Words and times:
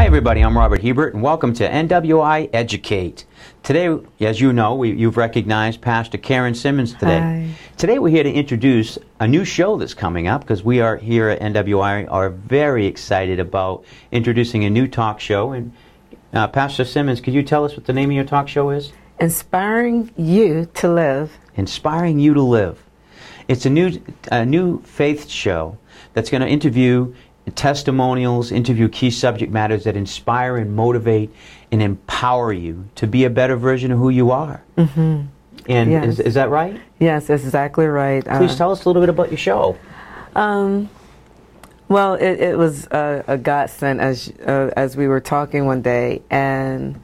Hi, 0.00 0.06
everybody. 0.06 0.40
I'm 0.40 0.56
Robert 0.56 0.80
Hebert, 0.80 1.12
and 1.12 1.22
welcome 1.22 1.52
to 1.52 1.68
NWI 1.68 2.48
Educate. 2.54 3.26
Today, 3.62 3.98
as 4.20 4.40
you 4.40 4.50
know, 4.50 4.74
we, 4.74 4.92
you've 4.92 5.18
recognized 5.18 5.82
Pastor 5.82 6.16
Karen 6.16 6.54
Simmons 6.54 6.94
today. 6.94 7.18
Hi. 7.20 7.50
Today, 7.76 7.98
we're 7.98 8.08
here 8.08 8.22
to 8.22 8.32
introduce 8.32 8.96
a 9.20 9.28
new 9.28 9.44
show 9.44 9.76
that's 9.76 9.92
coming 9.92 10.26
up 10.26 10.40
because 10.40 10.64
we 10.64 10.80
are 10.80 10.96
here 10.96 11.28
at 11.28 11.40
NWI 11.40 12.10
are 12.10 12.30
very 12.30 12.86
excited 12.86 13.38
about 13.38 13.84
introducing 14.10 14.64
a 14.64 14.70
new 14.70 14.88
talk 14.88 15.20
show. 15.20 15.52
And 15.52 15.70
uh, 16.32 16.48
Pastor 16.48 16.86
Simmons, 16.86 17.20
could 17.20 17.34
you 17.34 17.42
tell 17.42 17.66
us 17.66 17.76
what 17.76 17.84
the 17.84 17.92
name 17.92 18.08
of 18.08 18.16
your 18.16 18.24
talk 18.24 18.48
show 18.48 18.70
is? 18.70 18.94
Inspiring 19.20 20.10
you 20.16 20.64
to 20.76 20.90
live. 20.90 21.36
Inspiring 21.56 22.18
You 22.18 22.32
to 22.32 22.42
Live. 22.42 22.82
It's 23.48 23.66
a 23.66 23.70
new, 23.70 24.00
a 24.32 24.46
new 24.46 24.80
faith 24.80 25.28
show 25.28 25.76
that's 26.14 26.30
going 26.30 26.40
to 26.40 26.48
interview 26.48 27.14
testimonials, 27.54 28.52
interview 28.52 28.88
key 28.88 29.10
subject 29.10 29.52
matters 29.52 29.84
that 29.84 29.96
inspire 29.96 30.56
and 30.56 30.74
motivate 30.74 31.32
and 31.72 31.82
empower 31.82 32.52
you 32.52 32.84
to 32.96 33.06
be 33.06 33.24
a 33.24 33.30
better 33.30 33.56
version 33.56 33.90
of 33.92 33.98
who 33.98 34.08
you 34.10 34.30
are. 34.30 34.62
Mm-hmm. 34.76 35.22
And 35.68 35.90
Yes. 35.90 36.06
is, 36.06 36.20
is 36.20 36.34
that 36.34 36.50
right? 36.50 36.80
Yes, 36.98 37.26
that's 37.26 37.44
exactly 37.44 37.86
right. 37.86 38.24
Please 38.24 38.52
Uh, 38.52 38.56
tell 38.56 38.72
us 38.72 38.84
a 38.84 38.88
little 38.88 39.02
bit 39.02 39.08
about 39.08 39.30
your 39.30 39.38
show. 39.38 39.76
Um, 40.34 40.88
well, 41.88 42.14
it, 42.14 42.40
it 42.40 42.58
was 42.58 42.86
a, 42.86 43.24
a 43.26 43.36
godsend 43.36 44.00
as 44.00 44.32
uh, 44.46 44.70
as 44.76 44.96
we 44.96 45.08
were 45.08 45.20
talking 45.20 45.66
one 45.66 45.82
day, 45.82 46.22
and 46.30 47.00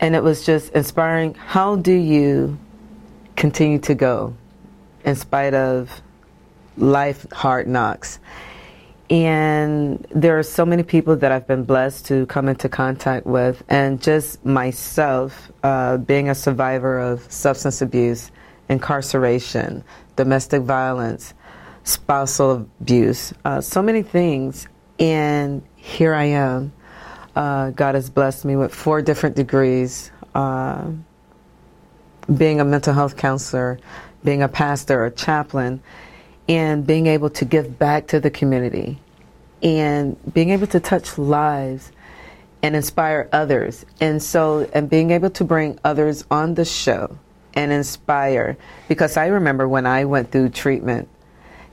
and 0.00 0.16
it 0.16 0.22
was 0.22 0.46
just 0.46 0.72
inspiring. 0.72 1.34
How 1.34 1.76
do 1.76 1.92
you 1.92 2.58
continue 3.36 3.78
to 3.80 3.94
go 3.94 4.34
in 5.04 5.14
spite 5.14 5.52
of 5.54 6.00
life 6.78 7.26
hard 7.32 7.68
knocks? 7.68 8.18
And 9.10 10.06
there 10.14 10.38
are 10.38 10.44
so 10.44 10.64
many 10.64 10.84
people 10.84 11.16
that 11.16 11.32
I've 11.32 11.46
been 11.48 11.64
blessed 11.64 12.06
to 12.06 12.26
come 12.26 12.48
into 12.48 12.68
contact 12.68 13.26
with, 13.26 13.62
and 13.68 14.00
just 14.00 14.44
myself 14.46 15.50
uh, 15.64 15.96
being 15.96 16.28
a 16.28 16.34
survivor 16.34 17.00
of 17.00 17.30
substance 17.30 17.82
abuse, 17.82 18.30
incarceration, 18.68 19.82
domestic 20.14 20.62
violence, 20.62 21.34
spousal 21.82 22.68
abuse, 22.80 23.34
uh, 23.44 23.60
so 23.60 23.82
many 23.82 24.02
things. 24.02 24.68
And 25.00 25.62
here 25.74 26.14
I 26.14 26.24
am. 26.24 26.72
Uh, 27.34 27.70
God 27.70 27.96
has 27.96 28.10
blessed 28.10 28.44
me 28.44 28.54
with 28.54 28.72
four 28.72 29.02
different 29.02 29.34
degrees. 29.34 30.12
Uh, 30.36 30.92
being 32.36 32.60
a 32.60 32.64
mental 32.64 32.94
health 32.94 33.16
counselor, 33.16 33.80
being 34.22 34.42
a 34.42 34.48
pastor, 34.48 35.04
a 35.04 35.10
chaplain, 35.10 35.82
and 36.50 36.84
being 36.84 37.06
able 37.06 37.30
to 37.30 37.44
give 37.44 37.78
back 37.78 38.08
to 38.08 38.18
the 38.18 38.28
community 38.28 38.98
and 39.62 40.16
being 40.34 40.50
able 40.50 40.66
to 40.66 40.80
touch 40.80 41.16
lives 41.16 41.92
and 42.60 42.74
inspire 42.74 43.28
others. 43.32 43.86
And 44.00 44.20
so, 44.20 44.68
and 44.74 44.90
being 44.90 45.12
able 45.12 45.30
to 45.30 45.44
bring 45.44 45.78
others 45.84 46.24
on 46.28 46.54
the 46.54 46.64
show 46.64 47.16
and 47.54 47.70
inspire. 47.70 48.56
Because 48.88 49.16
I 49.16 49.28
remember 49.28 49.68
when 49.68 49.86
I 49.86 50.04
went 50.06 50.32
through 50.32 50.48
treatment 50.48 51.08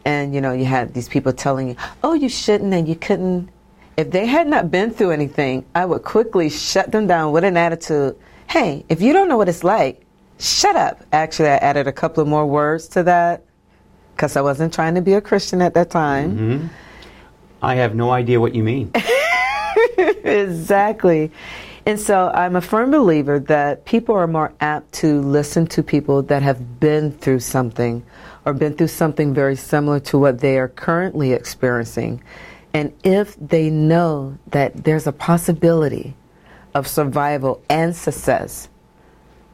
and, 0.06 0.36
you 0.36 0.42
know, 0.42 0.53
you 0.53 0.66
had 0.66 0.94
these 0.94 1.09
people 1.09 1.34
telling 1.34 1.69
you, 1.69 1.75
oh, 2.03 2.14
you 2.14 2.30
shouldn't 2.30 2.72
and 2.72 2.88
you 2.88 2.95
couldn't. 2.95 3.50
If 3.97 4.12
they 4.12 4.28
had 4.28 4.47
not 4.47 4.69
been 4.69 4.91
through 4.91 5.09
anything, 5.09 5.66
I 5.73 5.86
would 5.86 6.03
quickly 6.03 6.52
shut 6.52 6.91
them 6.91 7.08
down 7.08 7.31
with 7.31 7.44
an 7.44 7.58
attitude. 7.58 8.16
Hey, 8.47 8.86
if 8.89 9.02
you 9.02 9.12
don't 9.12 9.28
know 9.28 9.38
what 9.38 9.50
it's 9.50 9.64
like, 9.64 10.06
shut 10.38 10.75
up. 10.75 11.03
Actually, 11.12 11.50
I 11.50 11.56
added 11.56 11.88
a 11.88 11.91
couple 11.91 12.22
of 12.22 12.30
more 12.30 12.45
words 12.45 12.88
to 12.89 13.02
that 13.03 13.44
because 14.18 14.36
I 14.36 14.42
wasn't 14.42 14.73
trying 14.73 14.96
to 14.96 15.02
be 15.02 15.14
a 15.14 15.22
Christian 15.22 15.62
at 15.62 15.76
that 15.76 15.92
time. 15.92 16.38
Mm-hmm. 16.38 16.68
I 17.62 17.76
have 17.76 17.94
no 17.94 18.10
idea 18.10 18.42
what 18.42 18.56
you 18.56 18.64
mean. 18.64 18.92
exactly. 19.98 21.32
And 21.86 22.00
so 22.00 22.30
I'm 22.34 22.56
a 22.56 22.62
firm 22.62 22.91
believer 22.91 23.40
that 23.41 23.86
people 23.86 24.16
are 24.16 24.28
more 24.28 24.52
apt 24.59 24.91
to 24.94 25.22
listen 25.22 25.68
to 25.68 25.84
people 25.84 26.24
that 26.24 26.41
have 26.41 26.80
been 26.80 27.12
through 27.12 27.40
something 27.40 28.03
or 28.44 28.53
been 28.53 28.74
through 28.74 28.88
something 28.88 29.34
very 29.34 29.56
similar 29.56 30.00
to 30.02 30.18
what 30.18 30.40
they 30.40 30.58
are 30.58 30.68
currently 30.68 31.31
experiencing. 31.31 32.24
And 32.74 32.94
if 33.03 33.36
they 33.40 33.70
know 33.70 34.38
that 34.47 34.84
there's 34.84 35.06
a 35.06 35.12
possibility 35.12 36.16
of 36.74 36.88
survival 36.88 37.62
and 37.70 37.96
success, 37.96 38.68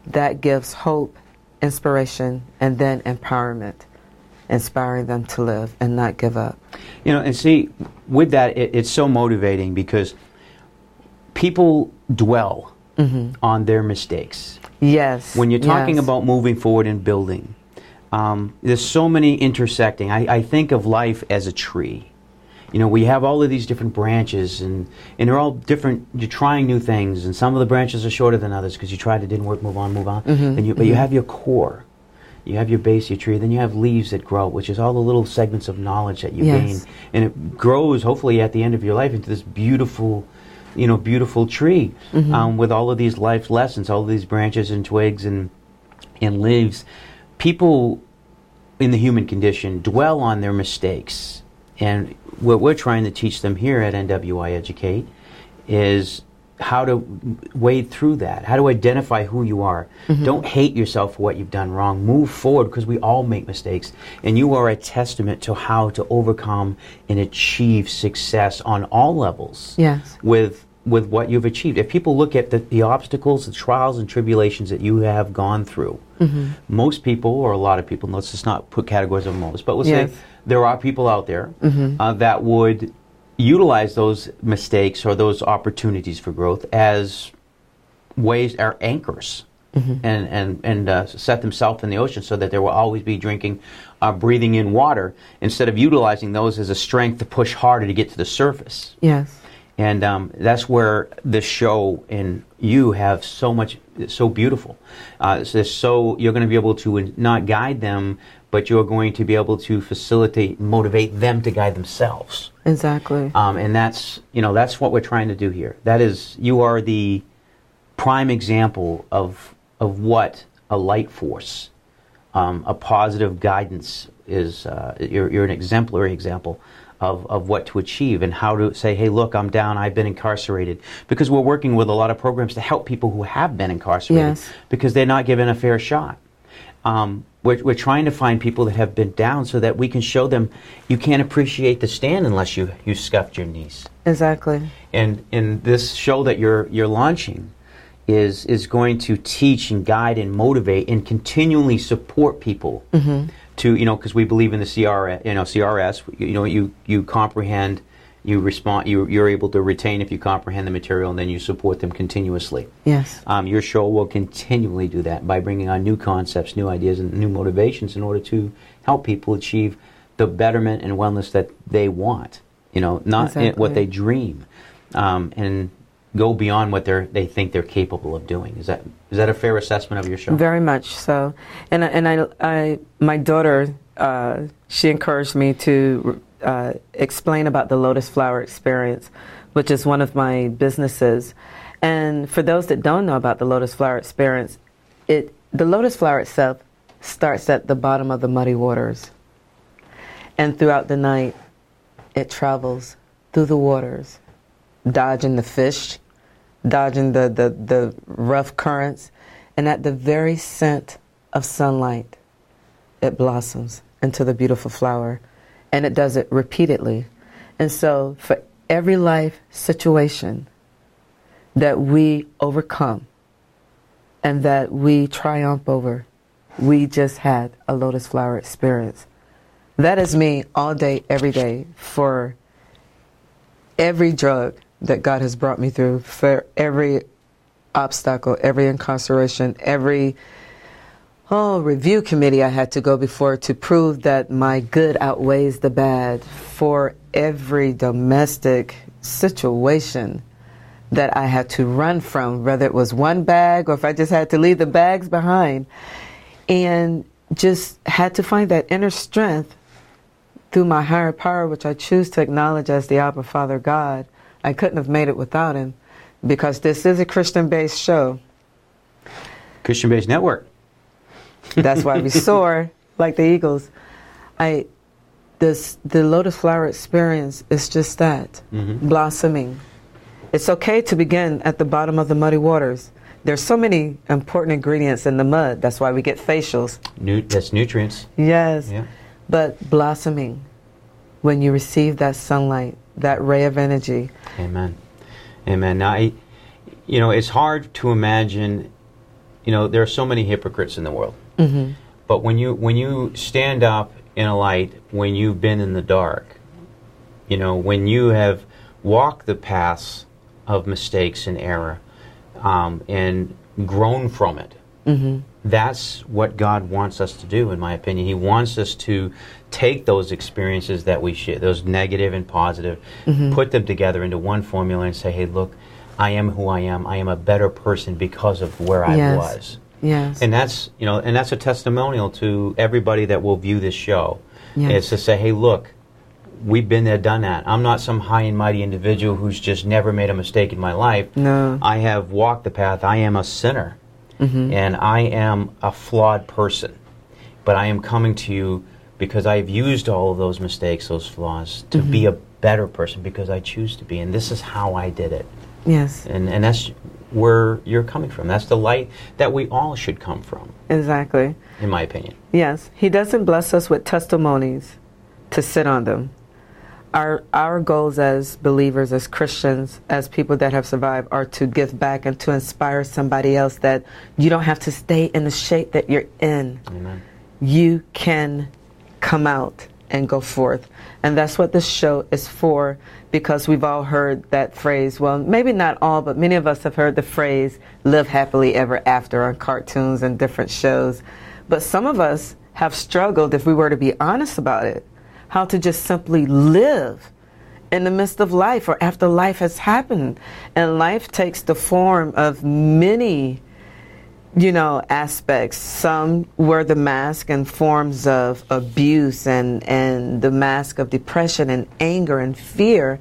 that 0.07 0.41
gives 0.41 0.73
hope, 0.73 1.17
inspiration, 1.61 2.43
and 2.59 2.77
then 2.77 3.01
empowerment, 3.01 3.85
inspiring 4.53 5.07
them 5.07 5.25
to 5.25 5.41
live 5.41 5.75
and 5.79 5.95
not 5.95 6.17
give 6.17 6.37
up. 6.37 6.57
You 7.03 7.13
know, 7.13 7.21
and 7.21 7.35
see, 7.35 7.69
with 8.07 8.31
that, 8.31 8.57
it, 8.57 8.75
it's 8.75 8.89
so 8.89 9.07
motivating 9.07 9.73
because 9.73 10.13
people 11.33 11.91
dwell 12.13 12.73
mm-hmm. 12.97 13.33
on 13.43 13.65
their 13.65 13.81
mistakes. 13.81 14.59
Yes. 14.79 15.35
When 15.35 15.49
you're 15.49 15.59
talking 15.59 15.95
yes. 15.95 16.03
about 16.03 16.25
moving 16.25 16.55
forward 16.55 16.87
and 16.87 17.03
building, 17.03 17.55
um, 18.11 18.53
there's 18.61 18.85
so 18.85 19.09
many 19.09 19.35
intersecting. 19.35 20.11
I, 20.11 20.35
I 20.35 20.41
think 20.43 20.71
of 20.71 20.85
life 20.85 21.23
as 21.29 21.47
a 21.47 21.51
tree. 21.51 22.11
You 22.71 22.79
know, 22.79 22.87
we 22.87 23.05
have 23.05 23.23
all 23.23 23.41
of 23.41 23.49
these 23.49 23.65
different 23.65 23.93
branches, 23.93 24.61
and, 24.61 24.87
and 25.17 25.29
they're 25.29 25.37
all 25.37 25.51
different. 25.51 26.07
You're 26.13 26.29
trying 26.29 26.65
new 26.67 26.79
things, 26.79 27.25
and 27.25 27.35
some 27.35 27.53
of 27.55 27.59
the 27.59 27.65
branches 27.65 28.05
are 28.05 28.09
shorter 28.09 28.37
than 28.37 28.51
others 28.51 28.73
because 28.73 28.91
you 28.91 28.97
tried, 28.97 29.23
it 29.23 29.27
didn't 29.27 29.45
work, 29.45 29.61
move 29.61 29.77
on, 29.77 29.93
move 29.93 30.07
on. 30.07 30.23
Mm-hmm. 30.23 30.57
And 30.57 30.67
you, 30.67 30.75
but 30.75 30.85
you 30.85 30.93
mm-hmm. 30.93 31.01
have 31.01 31.13
your 31.13 31.23
core. 31.23 31.85
You 32.45 32.57
have 32.57 32.69
your 32.69 32.79
base, 32.79 33.09
your 33.09 33.17
tree, 33.17 33.37
then 33.37 33.51
you 33.51 33.59
have 33.59 33.73
leaves 33.75 34.11
that 34.11 34.25
grow, 34.25 34.47
which 34.47 34.69
is 34.69 34.77
all 34.77 34.93
the 34.93 34.99
little 34.99 35.25
segments 35.25 35.67
of 35.67 35.79
knowledge 35.79 36.23
that 36.23 36.33
you 36.33 36.43
Yes. 36.43 36.83
gain. 36.83 36.91
And 37.13 37.23
it 37.25 37.57
grows, 37.57 38.03
hopefully, 38.03 38.41
at 38.41 38.51
the 38.51 38.63
end 38.63 38.75
of 38.75 38.83
your 38.83 38.95
life 38.95 39.13
into 39.13 39.29
this 39.29 39.41
beautiful, 39.41 40.25
you 40.75 40.87
know, 40.87 40.97
beautiful 40.97 41.47
tree 41.47 41.93
um, 42.13 42.57
with 42.57 42.71
all 42.71 42.91
of 42.91 42.97
these 42.97 43.17
life 43.17 43.49
lessons, 43.49 43.89
all 43.89 44.01
of 44.01 44.07
these 44.07 44.25
branches 44.25 44.71
and 44.71 44.83
twigs 44.85 45.23
and, 45.25 45.49
and 46.21 46.41
leaves. 46.41 46.83
People 47.37 48.01
in 48.79 48.91
the 48.91 48.97
human 48.97 49.25
condition 49.25 49.81
dwell 49.81 50.19
on 50.19 50.41
their 50.41 50.53
mistakes. 50.53 51.43
And 51.79 52.15
what 52.39 52.59
we're 52.59 52.73
trying 52.73 53.03
to 53.05 53.11
teach 53.11 53.41
them 53.41 53.55
here 53.55 53.79
at 53.81 53.93
NWI 53.93 54.51
Educate 54.51 55.07
is 55.67 56.23
how 56.59 56.85
to 56.85 57.03
wade 57.55 57.89
through 57.89 58.17
that, 58.17 58.45
how 58.45 58.55
to 58.55 58.67
identify 58.69 59.25
who 59.25 59.43
you 59.43 59.61
are. 59.63 59.87
Mm-hmm. 60.07 60.23
Don't 60.23 60.45
hate 60.45 60.75
yourself 60.75 61.15
for 61.15 61.23
what 61.23 61.35
you've 61.37 61.51
done 61.51 61.71
wrong. 61.71 62.05
Move 62.05 62.29
forward 62.29 62.65
because 62.65 62.85
we 62.85 62.99
all 62.99 63.23
make 63.23 63.47
mistakes. 63.47 63.91
And 64.23 64.37
you 64.37 64.53
are 64.53 64.69
a 64.69 64.75
testament 64.75 65.41
to 65.43 65.53
how 65.53 65.89
to 65.91 66.05
overcome 66.09 66.77
and 67.09 67.19
achieve 67.19 67.89
success 67.89 68.61
on 68.61 68.85
all 68.85 69.15
levels 69.15 69.75
Yes. 69.77 70.17
with 70.23 70.65
with 70.85 71.05
what 71.07 71.29
you've 71.29 71.45
achieved. 71.45 71.77
If 71.77 71.87
people 71.87 72.17
look 72.17 72.35
at 72.35 72.49
the, 72.49 72.59
the 72.59 72.81
obstacles, 72.81 73.45
the 73.45 73.53
trials 73.53 73.99
and 73.99 74.09
tribulations 74.09 74.69
that 74.69 74.81
you 74.81 74.97
have 74.97 75.31
gone 75.31 75.63
through, 75.63 75.97
mm-hmm. 76.19 76.49
most 76.67 77.03
people, 77.03 77.31
or 77.31 77.53
a 77.53 77.57
lot 77.57 77.79
of 77.79 77.87
people, 77.87 78.09
let's 78.09 78.31
just 78.31 78.45
not 78.45 78.69
put 78.69 78.85
categories 78.85 79.25
of 79.25 79.33
most, 79.33 79.65
but 79.65 79.77
we'll 79.77 79.87
Yes. 79.87 80.11
say 80.11 80.17
there 80.45 80.65
are 80.65 80.75
people 80.77 81.07
out 81.07 81.25
there 81.25 81.53
mm-hmm. 81.61 82.01
uh, 82.01 82.11
that 82.15 82.43
would 82.43 82.93
utilize 83.37 83.95
those 83.95 84.29
mistakes 84.41 85.05
or 85.05 85.15
those 85.15 85.41
opportunities 85.41 86.19
for 86.19 86.31
growth 86.31 86.65
as 86.71 87.31
ways 88.15 88.55
are 88.57 88.77
anchors 88.81 89.45
and 89.75 90.27
and 90.27 90.59
and 90.63 90.89
uh, 90.89 91.05
set 91.07 91.41
themselves 91.41 91.83
in 91.83 91.89
the 91.89 91.97
ocean 91.97 92.21
so 92.21 92.35
that 92.35 92.51
there 92.51 92.61
will 92.61 92.69
always 92.69 93.01
be 93.01 93.17
drinking, 93.17 93.59
uh, 94.01 94.11
breathing 94.11 94.55
in 94.55 94.71
water 94.71 95.15
instead 95.41 95.67
of 95.67 95.77
utilizing 95.77 96.31
those 96.31 96.59
as 96.59 96.69
a 96.69 96.75
strength 96.75 97.17
to 97.19 97.25
push 97.25 97.53
harder 97.53 97.87
to 97.87 97.93
get 97.93 98.09
to 98.09 98.17
the 98.17 98.25
surface. 98.25 98.95
Yes. 99.01 99.39
And 99.79 100.03
um, 100.03 100.31
that's 100.35 100.69
where 100.69 101.09
this 101.25 101.45
show 101.45 102.03
and 102.07 102.43
you 102.59 102.91
have 102.91 103.25
so 103.25 103.51
much, 103.51 103.79
it's 103.97 104.13
so 104.13 104.29
beautiful. 104.29 104.77
Uh, 105.19 105.43
so 105.43 106.15
you're 106.19 106.33
going 106.33 106.43
to 106.43 106.47
be 106.47 106.55
able 106.55 106.75
to 106.75 107.11
not 107.17 107.47
guide 107.47 107.81
them, 107.81 108.19
but 108.53 108.69
you're 108.69 108.83
going 108.83 109.11
to 109.11 109.25
be 109.25 109.33
able 109.33 109.57
to 109.57 109.81
facilitate, 109.81 110.59
motivate 110.59 111.19
them 111.19 111.41
to 111.41 111.49
guide 111.49 111.73
themselves. 111.73 112.51
Exactly. 112.65 113.31
Um, 113.33 113.57
and 113.57 113.75
that's 113.75 114.19
you 114.31 114.43
know 114.43 114.53
that's 114.53 114.79
what 114.79 114.91
we're 114.91 115.01
trying 115.13 115.27
to 115.29 115.35
do 115.35 115.49
here. 115.49 115.75
That 115.85 116.01
is, 116.01 116.37
you 116.39 116.61
are 116.61 116.79
the 116.79 117.23
prime 117.97 118.29
example 118.29 119.05
of 119.11 119.55
of 119.79 119.99
what 119.99 120.45
a 120.69 120.77
light 120.77 121.09
force, 121.09 121.71
um, 122.35 122.63
a 122.67 122.75
positive 122.75 123.39
guidance 123.39 124.07
is. 124.27 124.67
Uh, 124.67 124.95
you're, 124.99 125.31
you're 125.31 125.43
an 125.43 125.49
exemplary 125.49 126.13
example 126.13 126.61
of, 127.01 127.25
of 127.31 127.49
what 127.49 127.65
to 127.65 127.79
achieve 127.79 128.21
and 128.21 128.35
how 128.35 128.55
to 128.55 128.71
say, 128.75 128.93
hey, 128.93 129.09
look, 129.09 129.33
I'm 129.33 129.49
down. 129.49 129.79
I've 129.79 129.95
been 129.95 130.05
incarcerated 130.05 130.79
because 131.07 131.31
we're 131.31 131.41
working 131.41 131.75
with 131.75 131.89
a 131.89 131.93
lot 131.93 132.11
of 132.11 132.19
programs 132.19 132.53
to 132.53 132.61
help 132.61 132.85
people 132.85 133.09
who 133.09 133.23
have 133.23 133.57
been 133.57 133.71
incarcerated 133.71 134.37
Yes. 134.37 134.49
because 134.69 134.93
they're 134.93 135.07
not 135.07 135.25
given 135.25 135.49
a 135.49 135.55
fair 135.55 135.79
shot. 135.79 136.17
Um, 136.85 137.25
we're, 137.43 137.63
we're 137.63 137.75
trying 137.75 138.05
to 138.05 138.11
find 138.11 138.39
people 138.39 138.65
that 138.65 138.75
have 138.75 138.95
been 138.95 139.11
down 139.11 139.45
so 139.45 139.59
that 139.59 139.77
we 139.77 139.87
can 139.87 140.01
show 140.01 140.27
them 140.27 140.49
you 140.87 140.97
can't 140.97 141.21
appreciate 141.21 141.79
the 141.79 141.87
stand 141.87 142.25
unless 142.25 142.57
you, 142.57 142.71
you 142.85 142.95
scuffed 142.95 143.37
your 143.37 143.45
knees. 143.45 143.87
exactly. 144.05 144.69
And 144.91 145.25
and 145.31 145.63
this 145.63 145.93
show 145.93 146.23
that 146.23 146.39
you're 146.39 146.67
you're 146.67 146.87
launching 146.87 147.51
is 148.07 148.45
is 148.45 148.67
going 148.67 148.97
to 148.97 149.17
teach 149.17 149.71
and 149.71 149.85
guide 149.85 150.17
and 150.17 150.31
motivate 150.31 150.89
and 150.89 151.05
continually 151.05 151.77
support 151.77 152.41
people 152.41 152.83
to 153.55 153.75
you 153.75 153.85
know 153.85 153.95
because 153.95 154.13
we 154.13 154.25
believe 154.25 154.53
in 154.53 154.59
the 154.59 154.65
CR 154.65 155.27
you 155.27 155.33
know 155.33 155.43
CRS 155.43 156.03
you 156.19 156.33
know 156.33 156.43
you 156.43 156.73
you 156.85 157.03
comprehend 157.03 157.81
you 158.25 158.39
respond. 158.39 158.87
You, 158.87 159.05
you're 159.07 159.27
able 159.27 159.49
to 159.49 159.61
retain 159.61 160.01
if 160.01 160.11
you 160.11 160.17
comprehend 160.17 160.65
the 160.65 160.71
material, 160.71 161.09
and 161.09 161.19
then 161.19 161.29
you 161.29 161.39
support 161.39 161.79
them 161.81 161.91
continuously. 161.91 162.67
Yes. 162.85 163.21
Um, 163.27 163.47
your 163.47 163.61
show 163.61 163.87
will 163.87 164.05
continually 164.05 164.87
do 164.87 165.01
that 165.01 165.27
by 165.27 165.39
bringing 165.39 165.69
on 165.69 165.83
new 165.83 165.97
concepts, 165.97 166.55
new 166.55 166.69
ideas, 166.69 166.99
and 166.99 167.13
new 167.13 167.29
motivations 167.29 167.95
in 167.95 168.03
order 168.03 168.19
to 168.21 168.51
help 168.83 169.03
people 169.05 169.33
achieve 169.33 169.75
the 170.17 170.27
betterment 170.27 170.83
and 170.83 170.93
wellness 170.93 171.31
that 171.31 171.49
they 171.67 171.89
want. 171.89 172.39
You 172.71 172.81
know, 172.81 173.01
not 173.05 173.27
Exactly. 173.27 173.59
what 173.59 173.73
they 173.75 173.85
dream, 173.85 174.45
um, 174.95 175.31
and 175.35 175.69
go 176.15 176.33
beyond 176.33 176.71
what 176.71 176.85
they 176.85 177.05
they 177.11 177.25
think 177.27 177.51
they're 177.51 177.61
capable 177.63 178.15
of 178.15 178.25
doing. 178.25 178.55
Is 178.57 178.65
that 178.67 178.81
is 179.11 179.17
that 179.17 179.29
a 179.29 179.33
fair 179.33 179.57
assessment 179.57 179.99
of 179.99 180.07
your 180.09 180.17
show? 180.17 180.35
Very 180.35 180.59
much 180.59 180.95
so. 180.95 181.33
And 181.71 181.83
I- 181.83 181.87
and 181.87 182.07
I, 182.07 182.25
I 182.39 182.79
my 182.99 183.17
daughter, 183.17 183.75
uh, 183.97 184.43
she 184.69 184.89
encouraged 184.89 185.35
me 185.35 185.53
to 185.55 186.21
uh, 186.43 186.73
explain 186.93 187.47
about 187.47 187.69
the 187.69 187.75
Lotus 187.75 188.09
Flower 188.09 188.41
Experience, 188.41 189.09
which 189.53 189.71
is 189.71 189.85
one 189.85 190.01
of 190.01 190.15
my 190.15 190.49
businesses. 190.49 191.33
And 191.81 192.29
for 192.29 192.41
those 192.41 192.67
that 192.67 192.81
don't 192.81 193.05
know 193.05 193.15
about 193.15 193.39
the 193.39 193.45
Lotus 193.45 193.73
Flower 193.73 193.97
Experience, 193.97 194.57
it 195.07 195.33
the 195.53 195.65
lotus 195.65 195.95
flower 195.95 196.19
itself 196.19 196.57
starts 196.99 197.47
at 197.49 197.67
the 197.67 197.75
bottom 197.75 198.09
of 198.09 198.21
the 198.21 198.27
muddy 198.27 198.55
waters, 198.55 199.11
and 200.37 200.57
throughout 200.57 200.87
the 200.87 200.97
night, 200.97 201.35
it 202.15 202.29
travels 202.29 202.95
through 203.31 203.45
the 203.45 203.57
waters, 203.57 204.19
dodging 204.89 205.35
the 205.35 205.43
fish, 205.43 205.99
dodging 206.67 207.11
the, 207.11 207.29
the, 207.29 207.49
the 207.49 207.95
rough 208.07 208.55
currents, 208.57 209.11
and 209.55 209.67
at 209.69 209.83
the 209.83 209.91
very 209.91 210.35
scent 210.35 210.97
of 211.33 211.45
sunlight, 211.45 212.17
it 213.01 213.17
blossoms 213.17 213.83
into 214.01 214.23
the 214.23 214.33
beautiful 214.33 214.71
flower. 214.71 215.19
And 215.73 215.85
it 215.85 215.93
does 215.93 216.15
it 216.15 216.29
repeatedly. 216.31 217.07
And 217.59 217.69
so, 217.69 218.15
for 218.19 218.41
every 218.69 218.95
life 218.95 219.41
situation 219.49 220.47
that 221.55 221.79
we 221.79 222.27
overcome 222.39 223.07
and 224.23 224.43
that 224.43 224.71
we 224.71 225.07
triumph 225.07 225.67
over, 225.67 226.05
we 226.57 226.85
just 226.85 227.17
had 227.17 227.51
a 227.67 227.75
lotus 227.75 228.07
flower 228.07 228.37
experience. 228.37 229.05
That 229.77 229.97
is 229.97 230.15
me 230.15 230.45
all 230.53 230.75
day, 230.75 231.03
every 231.09 231.31
day, 231.31 231.65
for 231.75 232.35
every 233.77 234.13
drug 234.13 234.55
that 234.81 235.01
God 235.01 235.21
has 235.21 235.35
brought 235.35 235.59
me 235.59 235.69
through, 235.69 236.01
for 236.01 236.45
every 236.55 237.01
obstacle, 237.73 238.37
every 238.41 238.67
incarceration, 238.67 239.55
every 239.59 240.15
oh 241.35 241.59
review 241.61 241.99
committee 241.99 242.43
I 242.43 242.49
had 242.49 242.73
to 242.73 242.81
go 242.81 242.95
before 242.95 243.37
to 243.37 243.55
prove 243.55 244.03
that 244.03 244.29
my 244.29 244.59
good 244.59 244.97
outweighs 245.01 245.61
the 245.61 245.71
bad, 245.71 246.23
for 246.23 246.93
every 247.11 247.73
domestic 247.73 248.75
situation 249.01 250.21
that 250.91 251.17
I 251.17 251.25
had 251.25 251.49
to 251.51 251.65
run 251.65 252.01
from, 252.01 252.43
whether 252.43 252.67
it 252.67 252.73
was 252.73 252.93
one 252.93 253.23
bag 253.23 253.67
or 253.67 253.73
if 253.73 253.83
I 253.83 253.93
just 253.93 254.11
had 254.11 254.29
to 254.29 254.37
leave 254.37 254.59
the 254.59 254.67
bags 254.67 255.09
behind, 255.09 255.65
and 256.47 257.03
just 257.33 257.79
had 257.87 258.13
to 258.15 258.21
find 258.21 258.51
that 258.51 258.67
inner 258.69 258.91
strength 258.91 259.55
through 260.51 260.65
my 260.65 260.83
higher 260.83 261.11
power, 261.11 261.47
which 261.47 261.65
I 261.65 261.73
choose 261.73 262.11
to 262.11 262.21
acknowledge 262.21 262.69
as 262.69 262.85
the 262.85 262.99
Abba 262.99 263.23
Father 263.23 263.57
God. 263.57 264.05
I 264.43 264.53
couldn't 264.53 264.77
have 264.77 264.89
made 264.89 265.07
it 265.07 265.17
without 265.17 265.55
him 265.55 265.73
because 266.27 266.59
this 266.59 266.85
is 266.85 266.99
a 266.99 267.05
Christian 267.05 267.49
based 267.49 267.79
show. 267.79 268.19
Christian 269.63 269.89
Based 269.89 270.07
Network. 270.07 270.45
That's 271.55 271.83
why 271.83 271.99
we 271.99 272.09
soar 272.27 272.71
like 272.97 273.15
the 273.15 273.23
eagles. 273.25 273.69
I 274.39 274.65
this 275.39 275.77
the 275.83 276.03
lotus 276.03 276.35
flower 276.37 276.67
experience 276.67 277.43
is 277.49 277.67
just 277.69 277.97
that 277.97 278.41
Mhm. 278.53 278.79
blossoming. 278.81 279.59
It's 280.31 280.49
okay 280.49 280.81
to 280.81 280.95
begin 280.95 281.41
at 281.43 281.57
the 281.57 281.65
bottom 281.65 281.99
of 281.99 282.07
the 282.07 282.15
muddy 282.15 282.37
waters. 282.37 282.91
There's 283.25 283.41
so 283.41 283.55
many 283.55 283.97
important 284.09 284.51
ingredients 284.53 285.05
in 285.05 285.17
the 285.17 285.23
mud. 285.23 285.61
That's 285.61 285.79
why 285.79 285.91
we 285.91 286.01
get 286.01 286.17
facials. 286.17 286.79
Nu- 286.99 287.21
that's 287.21 287.53
nutrients. 287.53 288.07
Yes. 288.17 288.69
Yeah. 288.71 288.85
But 289.29 289.69
blossoming 289.69 290.41
when 291.21 291.41
you 291.41 291.51
receive 291.53 291.97
that 291.97 292.15
sunlight, 292.15 292.75
that 292.97 293.23
ray 293.23 293.45
of 293.45 293.57
energy. 293.57 294.09
Amen. 294.39 294.75
Amen. 295.47 295.77
Now, 295.77 295.91
I, 295.91 296.13
you 296.87 296.99
know, 296.99 297.11
it's 297.11 297.29
hard 297.29 297.73
to 297.75 297.91
imagine. 297.91 298.71
You 299.45 299.51
know, 299.51 299.67
there 299.67 299.81
are 299.81 299.87
so 299.87 300.05
many 300.05 300.23
hypocrites 300.25 300.77
in 300.77 300.83
the 300.83 300.91
world. 300.91 301.13
Hmm 301.37 301.71
But 302.07 302.23
when 302.23 302.37
you 302.37 302.53
when 302.53 302.75
you 302.75 303.11
stand 303.15 303.63
up 303.63 303.91
in 304.15 304.27
a 304.27 304.37
light, 304.37 304.73
when 304.91 305.15
you've 305.15 305.41
been 305.41 305.59
in 305.59 305.73
the 305.73 305.81
dark, 305.81 306.39
you 307.27 307.37
know, 307.37 307.55
when 307.55 307.87
you 307.87 308.09
have 308.09 308.45
walked 308.83 309.25
the 309.25 309.35
paths 309.35 310.05
of 310.45 310.67
mistakes 310.67 311.25
and 311.27 311.37
error, 311.37 311.79
um, 312.41 312.81
and 312.87 313.35
grown 313.65 314.09
from 314.09 314.37
it, 314.37 314.55
hmm 314.85 315.19
that's 315.45 316.01
what 316.07 316.37
God 316.37 316.69
wants 316.69 317.01
us 317.01 317.11
to 317.17 317.25
do, 317.25 317.51
in 317.51 317.59
my 317.59 317.73
opinion. 317.73 318.07
He 318.07 318.13
wants 318.13 318.57
us 318.57 318.75
to 318.75 319.11
take 319.51 319.85
those 319.85 320.13
experiences 320.13 320.85
that 320.85 321.01
we 321.01 321.13
share, 321.13 321.37
those 321.37 321.65
negative 321.65 322.13
and 322.13 322.25
positive, 322.25 322.79
put 323.31 323.51
them 323.51 323.65
together 323.65 324.05
into 324.05 324.17
one 324.17 324.41
formula 324.41 324.85
and 324.85 324.95
say, 324.95 325.11
hey, 325.11 325.25
look, 325.25 325.53
I 325.99 326.11
am 326.11 326.29
who 326.31 326.47
I 326.47 326.61
am. 326.61 326.87
I 326.87 326.95
am 326.95 327.09
a 327.09 327.17
better 327.17 327.49
person 327.49 327.95
because 327.95 328.41
of 328.41 328.57
where 328.61 328.85
I 328.85 328.95
Yes. 328.95 329.17
was. 329.17 329.57
Yes. 329.83 330.21
And 330.21 330.33
that's, 330.33 330.71
you 330.79 330.85
know, 330.85 330.99
and 330.99 331.15
that's 331.15 331.31
a 331.31 331.37
testimonial 331.37 332.09
to 332.11 332.55
everybody 332.57 333.05
that 333.05 333.21
will 333.21 333.35
view 333.35 333.59
this 333.59 333.75
show. 333.75 334.19
Yes. 334.55 334.85
Is 334.85 334.89
to 334.89 334.97
say, 334.97 335.17
hey, 335.17 335.31
look, 335.31 335.73
we've 336.45 336.69
been 336.69 336.83
there, 336.83 336.97
done 336.97 337.21
that. 337.21 337.47
I'm 337.47 337.63
not 337.63 337.81
some 337.81 337.99
high 337.99 338.21
and 338.21 338.37
mighty 338.37 338.63
individual 338.63 339.15
who's 339.15 339.39
just 339.39 339.65
never 339.65 339.91
made 339.91 340.09
a 340.09 340.13
mistake 340.13 340.53
in 340.53 340.59
my 340.59 340.73
life. 340.73 341.15
no. 341.15 341.59
I 341.61 341.77
have 341.77 342.11
walked 342.11 342.43
the 342.43 342.51
path. 342.51 342.83
I 342.83 342.97
am 342.97 343.15
a 343.15 343.23
sinner 343.23 343.77
hmm 344.19 344.53
and 344.53 344.75
I 344.75 345.01
am 345.01 345.55
a 345.61 345.71
flawed 345.71 346.27
person. 346.27 346.77
But 347.45 347.55
I 347.55 347.65
am 347.65 347.81
coming 347.81 348.15
to 348.15 348.33
you 348.33 348.63
because 348.97 349.25
I've 349.25 349.49
used 349.49 349.89
all 349.89 350.11
of 350.11 350.17
those 350.17 350.39
mistakes, 350.39 350.87
those 350.87 351.07
flaws, 351.07 351.65
to 351.71 351.81
be 351.81 352.05
a 352.05 352.13
better 352.13 352.67
person 352.67 353.01
because 353.01 353.29
I 353.29 353.39
choose 353.41 353.75
to 353.77 353.85
be. 353.85 353.99
And 353.99 354.13
this 354.13 354.31
is 354.31 354.39
how 354.39 354.75
I 354.75 354.91
did 354.91 355.11
it. 355.11 355.25
Yes. 355.65 356.05
And, 356.05 356.29
and 356.29 356.43
that's 356.43 356.71
where 357.13 357.59
you're 357.65 357.83
coming 357.83 358.09
from. 358.09 358.27
That's 358.27 358.45
the 358.45 358.57
light 358.57 358.89
that 359.17 359.31
we 359.31 359.47
all 359.49 359.75
should 359.75 359.99
come 359.99 360.21
from, 360.21 360.51
Exactly. 360.69 361.35
in 361.59 361.69
my 361.69 361.81
opinion. 361.83 362.15
Yes, 362.31 362.69
He 362.75 362.89
doesn't 362.89 363.25
bless 363.25 363.53
us 363.53 363.69
with 363.69 363.85
testimonies 363.85 364.77
to 365.31 365.41
sit 365.41 365.67
on 365.67 365.83
them. 365.85 366.09
Our 366.93 367.23
our 367.33 367.59
goals 367.59 367.97
as 367.97 368.35
believers, 368.35 368.93
as 368.93 369.07
Christians, 369.07 369.81
as 369.89 370.07
people 370.07 370.37
that 370.37 370.53
have 370.53 370.65
survived, 370.67 371.07
are 371.09 371.25
to 371.25 371.47
give 371.47 371.79
back 371.79 372.05
and 372.05 372.19
to 372.19 372.31
inspire 372.31 372.83
somebody 372.83 373.35
else 373.35 373.55
that 373.57 373.83
you 374.15 374.29
don't 374.29 374.43
have 374.43 374.59
to 374.59 374.71
stay 374.71 375.05
in 375.05 375.23
the 375.23 375.31
shape 375.31 375.71
that 375.71 375.89
you're 375.89 376.05
in. 376.19 376.59
Amen. 376.67 377.01
You 377.41 377.81
can 377.93 378.49
come 378.99 379.25
out 379.25 379.67
and 379.93 380.09
go 380.09 380.19
forth. 380.19 380.67
And 381.03 381.15
that's 381.15 381.37
what 381.37 381.53
this 381.53 381.67
show 381.67 382.05
is 382.11 382.27
for 382.27 382.77
because 383.11 383.47
we've 383.47 383.63
all 383.63 383.83
heard 383.83 384.29
that 384.31 384.55
phrase. 384.55 384.99
Well, 384.99 385.19
maybe 385.19 385.53
not 385.53 385.77
all, 385.81 386.01
but 386.01 386.17
many 386.17 386.35
of 386.35 386.47
us 386.47 386.63
have 386.63 386.75
heard 386.75 386.95
the 386.95 387.03
phrase 387.03 387.59
live 387.83 388.07
happily 388.07 388.55
ever 388.55 388.81
after 388.87 389.23
on 389.23 389.35
cartoons 389.35 390.01
and 390.01 390.17
different 390.17 390.49
shows. 390.49 391.03
But 391.47 391.61
some 391.61 391.85
of 391.85 391.99
us 391.99 392.35
have 392.53 392.73
struggled, 392.73 393.33
if 393.33 393.45
we 393.45 393.53
were 393.53 393.69
to 393.69 393.77
be 393.77 393.97
honest 393.99 394.37
about 394.39 394.65
it, 394.65 394.85
how 395.29 395.45
to 395.45 395.59
just 395.59 395.83
simply 395.83 396.25
live 396.25 397.11
in 397.71 397.83
the 397.83 397.91
midst 397.91 398.19
of 398.19 398.33
life 398.33 398.67
or 398.67 398.81
after 398.83 399.07
life 399.07 399.39
has 399.39 399.59
happened. 399.59 400.19
And 400.55 400.79
life 400.79 401.07
takes 401.09 401.43
the 401.43 401.55
form 401.55 402.13
of 402.15 402.43
many 402.43 403.41
you 404.35 404.51
know, 404.51 404.81
aspects. 404.89 405.57
Some 405.57 406.27
wear 406.37 406.63
the 406.63 406.75
mask 406.75 407.29
in 407.29 407.45
forms 407.45 408.07
of 408.07 408.43
abuse 408.49 409.27
and, 409.27 409.63
and 409.63 410.21
the 410.21 410.31
mask 410.31 410.79
of 410.79 410.89
depression 410.89 411.49
and 411.49 411.67
anger 411.79 412.19
and 412.19 412.37
fear. 412.37 412.99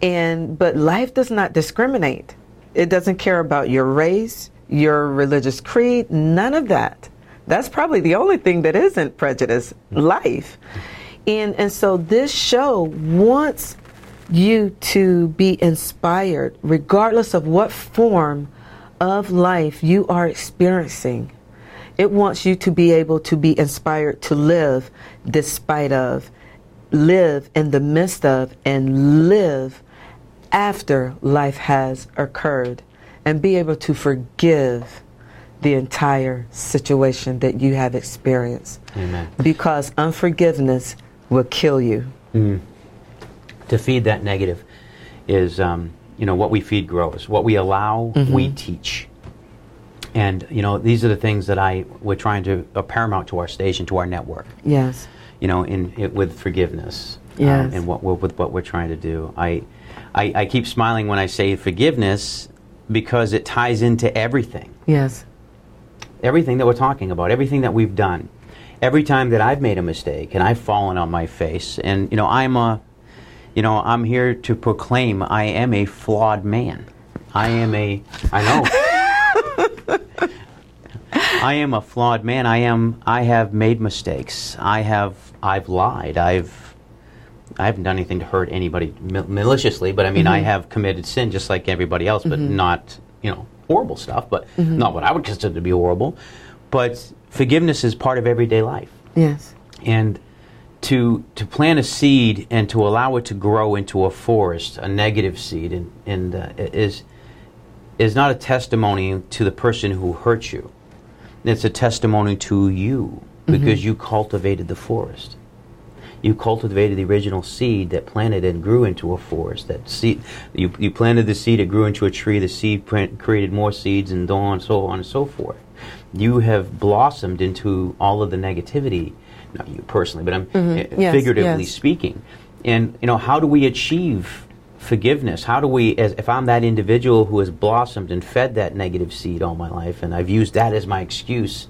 And 0.00 0.58
but 0.58 0.76
life 0.76 1.14
does 1.14 1.30
not 1.30 1.52
discriminate. 1.52 2.34
It 2.74 2.88
doesn't 2.88 3.16
care 3.16 3.40
about 3.40 3.70
your 3.70 3.84
race, 3.84 4.50
your 4.68 5.08
religious 5.08 5.60
creed, 5.60 6.10
none 6.10 6.54
of 6.54 6.68
that. 6.68 7.08
That's 7.46 7.68
probably 7.68 8.00
the 8.00 8.14
only 8.14 8.36
thing 8.36 8.62
that 8.62 8.76
isn't 8.76 9.16
prejudice, 9.16 9.74
life. 9.90 10.58
And 11.26 11.54
and 11.56 11.72
so 11.72 11.96
this 11.96 12.32
show 12.32 12.82
wants 12.82 13.76
you 14.30 14.70
to 14.80 15.28
be 15.28 15.62
inspired 15.62 16.56
regardless 16.62 17.34
of 17.34 17.46
what 17.46 17.70
form 17.70 18.48
of 19.02 19.32
life 19.32 19.82
you 19.82 20.06
are 20.06 20.28
experiencing. 20.28 21.32
It 21.98 22.12
wants 22.12 22.46
you 22.46 22.54
to 22.56 22.70
be 22.70 22.92
able 22.92 23.18
to 23.20 23.36
be 23.36 23.58
inspired 23.58 24.22
to 24.22 24.36
live 24.36 24.92
despite 25.28 25.90
of, 25.90 26.30
live 26.92 27.50
in 27.54 27.72
the 27.72 27.80
midst 27.80 28.24
of, 28.24 28.56
and 28.64 29.28
live 29.28 29.82
after 30.52 31.16
life 31.20 31.56
has 31.56 32.06
occurred, 32.16 32.82
and 33.24 33.42
be 33.42 33.56
able 33.56 33.76
to 33.76 33.92
forgive 33.92 35.02
the 35.62 35.74
entire 35.74 36.46
situation 36.50 37.40
that 37.40 37.60
you 37.60 37.74
have 37.74 37.96
experienced. 37.96 38.80
Amen. 38.96 39.28
Because 39.42 39.92
unforgiveness 39.98 40.94
will 41.28 41.44
kill 41.44 41.80
you. 41.80 42.06
Mm. 42.34 42.60
to 43.68 43.78
feed 43.78 44.04
that 44.04 44.22
negative 44.22 44.64
is, 45.28 45.60
um, 45.60 45.92
you 46.18 46.26
know, 46.26 46.34
what 46.34 46.50
we 46.50 46.60
feed 46.60 46.86
grows. 46.86 47.28
What 47.28 47.44
we 47.44 47.54
allow, 47.56 48.12
we 48.30 48.50
teach. 48.50 49.08
And 50.14 50.46
you 50.50 50.60
know, 50.62 50.78
these 50.78 51.04
are 51.04 51.08
the 51.08 51.16
things 51.16 51.46
that 51.46 51.58
I 51.58 51.84
we're 52.00 52.16
trying 52.16 52.44
to 52.44 52.66
uh, 52.74 52.82
paramount 52.82 53.28
to 53.28 53.38
our 53.38 53.48
station, 53.48 53.86
to 53.86 53.96
our 53.96 54.06
network. 54.06 54.46
Yes. 54.64 55.08
You 55.40 55.48
know, 55.48 55.62
in 55.64 55.92
it, 55.96 56.12
with 56.12 56.38
forgiveness. 56.38 57.18
um, 57.38 57.44
Yes. 57.46 57.72
and 57.74 57.86
what 57.86 58.02
we're, 58.02 58.12
with 58.14 58.38
what 58.38 58.52
we're 58.52 58.60
trying 58.60 58.90
to 58.90 58.96
do. 58.96 59.32
I, 59.38 59.62
I 60.14 60.32
I 60.34 60.46
keep 60.46 60.66
smiling 60.66 61.08
when 61.08 61.18
I 61.18 61.26
say 61.26 61.56
forgiveness 61.56 62.48
because 62.90 63.32
it 63.32 63.46
ties 63.46 63.80
into 63.80 64.14
everything 64.18 64.68
Yes. 64.86 65.24
everything 66.22 66.58
that 66.58 66.66
we're 66.66 66.74
talking 66.74 67.10
about, 67.10 67.30
everything 67.30 67.62
that 67.62 67.72
we've 67.72 67.94
done, 67.94 68.28
every 68.82 69.02
time 69.02 69.30
that 69.30 69.40
I've 69.40 69.62
made 69.62 69.78
a 69.78 69.82
mistake 69.82 70.34
and 70.34 70.42
I've 70.42 70.58
fallen 70.58 70.98
on 70.98 71.10
my 71.10 71.26
face, 71.26 71.78
and 71.78 72.10
you 72.12 72.16
know, 72.18 72.26
I'm 72.26 72.54
a, 72.56 72.80
you 73.54 73.62
know, 73.62 73.78
I'm 73.78 74.04
here 74.04 74.34
to 74.34 74.54
proclaim 74.54 75.22
I 75.22 75.44
am 75.44 75.74
a 75.74 75.84
flawed 75.84 76.44
man. 76.44 76.86
I 77.34 77.48
am 77.48 77.74
a, 77.74 78.02
I 78.32 78.42
know. 78.42 79.98
I 81.42 81.54
am 81.54 81.74
a 81.74 81.80
flawed 81.80 82.24
man. 82.24 82.46
I 82.46 82.58
am. 82.58 83.02
I 83.04 83.22
have 83.22 83.52
made 83.52 83.80
mistakes. 83.80 84.56
I 84.58 84.80
have. 84.80 85.16
I've 85.42 85.68
lied. 85.68 86.16
I've. 86.16 86.74
I 87.58 87.66
haven't 87.66 87.82
done 87.82 87.96
anything 87.96 88.20
to 88.20 88.24
hurt 88.24 88.48
anybody 88.50 88.94
mal- 89.00 89.26
maliciously, 89.28 89.92
but 89.92 90.06
I 90.06 90.10
mean, 90.10 90.26
I 90.26 90.38
mm-hmm. 90.38 90.46
have 90.46 90.68
committed 90.68 91.04
sin 91.04 91.30
just 91.30 91.50
like 91.50 91.68
everybody 91.68 92.08
else, 92.08 92.22
but 92.22 92.38
mm-hmm. 92.38 92.56
not, 92.56 92.98
you 93.20 93.30
know, 93.30 93.46
horrible 93.66 93.96
stuff, 93.96 94.30
but 94.30 94.46
mm-hmm. 94.56 94.78
not 94.78 94.94
what 94.94 95.02
I 95.02 95.12
would 95.12 95.24
consider 95.24 95.54
to 95.54 95.60
be 95.60 95.70
horrible. 95.70 96.16
But 96.70 97.12
forgiveness 97.28 97.84
is 97.84 97.94
part 97.94 98.16
of 98.16 98.26
everyday 98.26 98.62
life 98.62 98.90
Yes. 99.14 99.54
and 99.84 100.18
to 100.82 101.24
to 101.34 101.46
plant 101.46 101.78
a 101.78 101.82
seed 101.82 102.46
and 102.50 102.68
to 102.70 102.86
allow 102.86 103.16
it 103.16 103.24
to 103.26 103.34
grow 103.34 103.74
into 103.74 104.04
a 104.04 104.10
forest, 104.10 104.78
a 104.78 104.88
negative 104.88 105.38
seed, 105.38 105.72
and, 105.72 105.92
and 106.06 106.34
uh, 106.34 106.52
is 106.56 107.02
is 107.98 108.14
not 108.14 108.30
a 108.30 108.34
testimony 108.34 109.22
to 109.30 109.44
the 109.44 109.52
person 109.52 109.92
who 109.92 110.12
hurt 110.12 110.52
you. 110.52 110.70
It's 111.44 111.64
a 111.64 111.70
testimony 111.70 112.36
to 112.36 112.68
you 112.68 113.22
because 113.46 113.84
you 113.84 113.94
cultivated 113.94 114.68
the 114.68 114.76
forest. 114.76 115.36
You 116.22 116.36
cultivated 116.36 116.96
the 116.96 117.04
original 117.04 117.42
seed 117.42 117.90
that 117.90 118.06
planted 118.06 118.44
and 118.44 118.62
grew 118.62 118.84
into 118.84 119.12
a 119.12 119.18
forest. 119.18 119.66
That 119.66 119.88
seed, 119.88 120.22
you, 120.54 120.72
you 120.78 120.90
planted 120.90 121.26
the 121.26 121.34
seed, 121.34 121.58
it 121.58 121.66
grew 121.66 121.84
into 121.84 122.06
a 122.06 122.10
tree. 122.12 122.38
The 122.38 122.48
seed 122.48 122.86
plant, 122.86 123.18
created 123.18 123.52
more 123.52 123.72
seeds, 123.72 124.12
and 124.12 124.28
so 124.28 124.36
on, 124.36 124.60
so 124.60 124.86
on 124.86 125.00
and 125.00 125.06
so 125.06 125.26
forth. 125.26 125.56
You 126.14 126.38
have 126.38 126.78
blossomed 126.78 127.40
into 127.40 127.96
all 127.98 128.22
of 128.22 128.30
the 128.30 128.36
negativity, 128.36 129.14
not 129.54 129.68
you 129.68 129.82
personally, 129.82 130.24
but 130.24 130.34
I'm 130.34 130.48
uh, 130.54 130.84
Yes, 130.96 131.14
figuratively 131.14 131.64
yes. 131.64 131.72
speaking. 131.72 132.22
And 132.64 132.96
you 133.00 133.06
know, 133.06 133.18
how 133.18 133.40
do 133.40 133.46
we 133.46 133.66
achieve 133.66 134.46
forgiveness? 134.78 135.44
How 135.44 135.60
do 135.60 135.66
we, 135.68 135.96
as 135.96 136.12
if 136.12 136.28
I'm 136.28 136.46
that 136.46 136.64
individual 136.64 137.24
who 137.26 137.38
has 137.38 137.50
blossomed 137.50 138.10
and 138.10 138.24
fed 138.24 138.54
that 138.56 138.74
negative 138.74 139.12
seed 139.12 139.42
all 139.42 139.54
my 139.54 139.68
life, 139.68 140.02
and 140.02 140.14
I've 140.14 140.28
used 140.30 140.54
that 140.54 140.72
as 140.72 140.86
my 140.86 141.00
excuse 141.00 141.68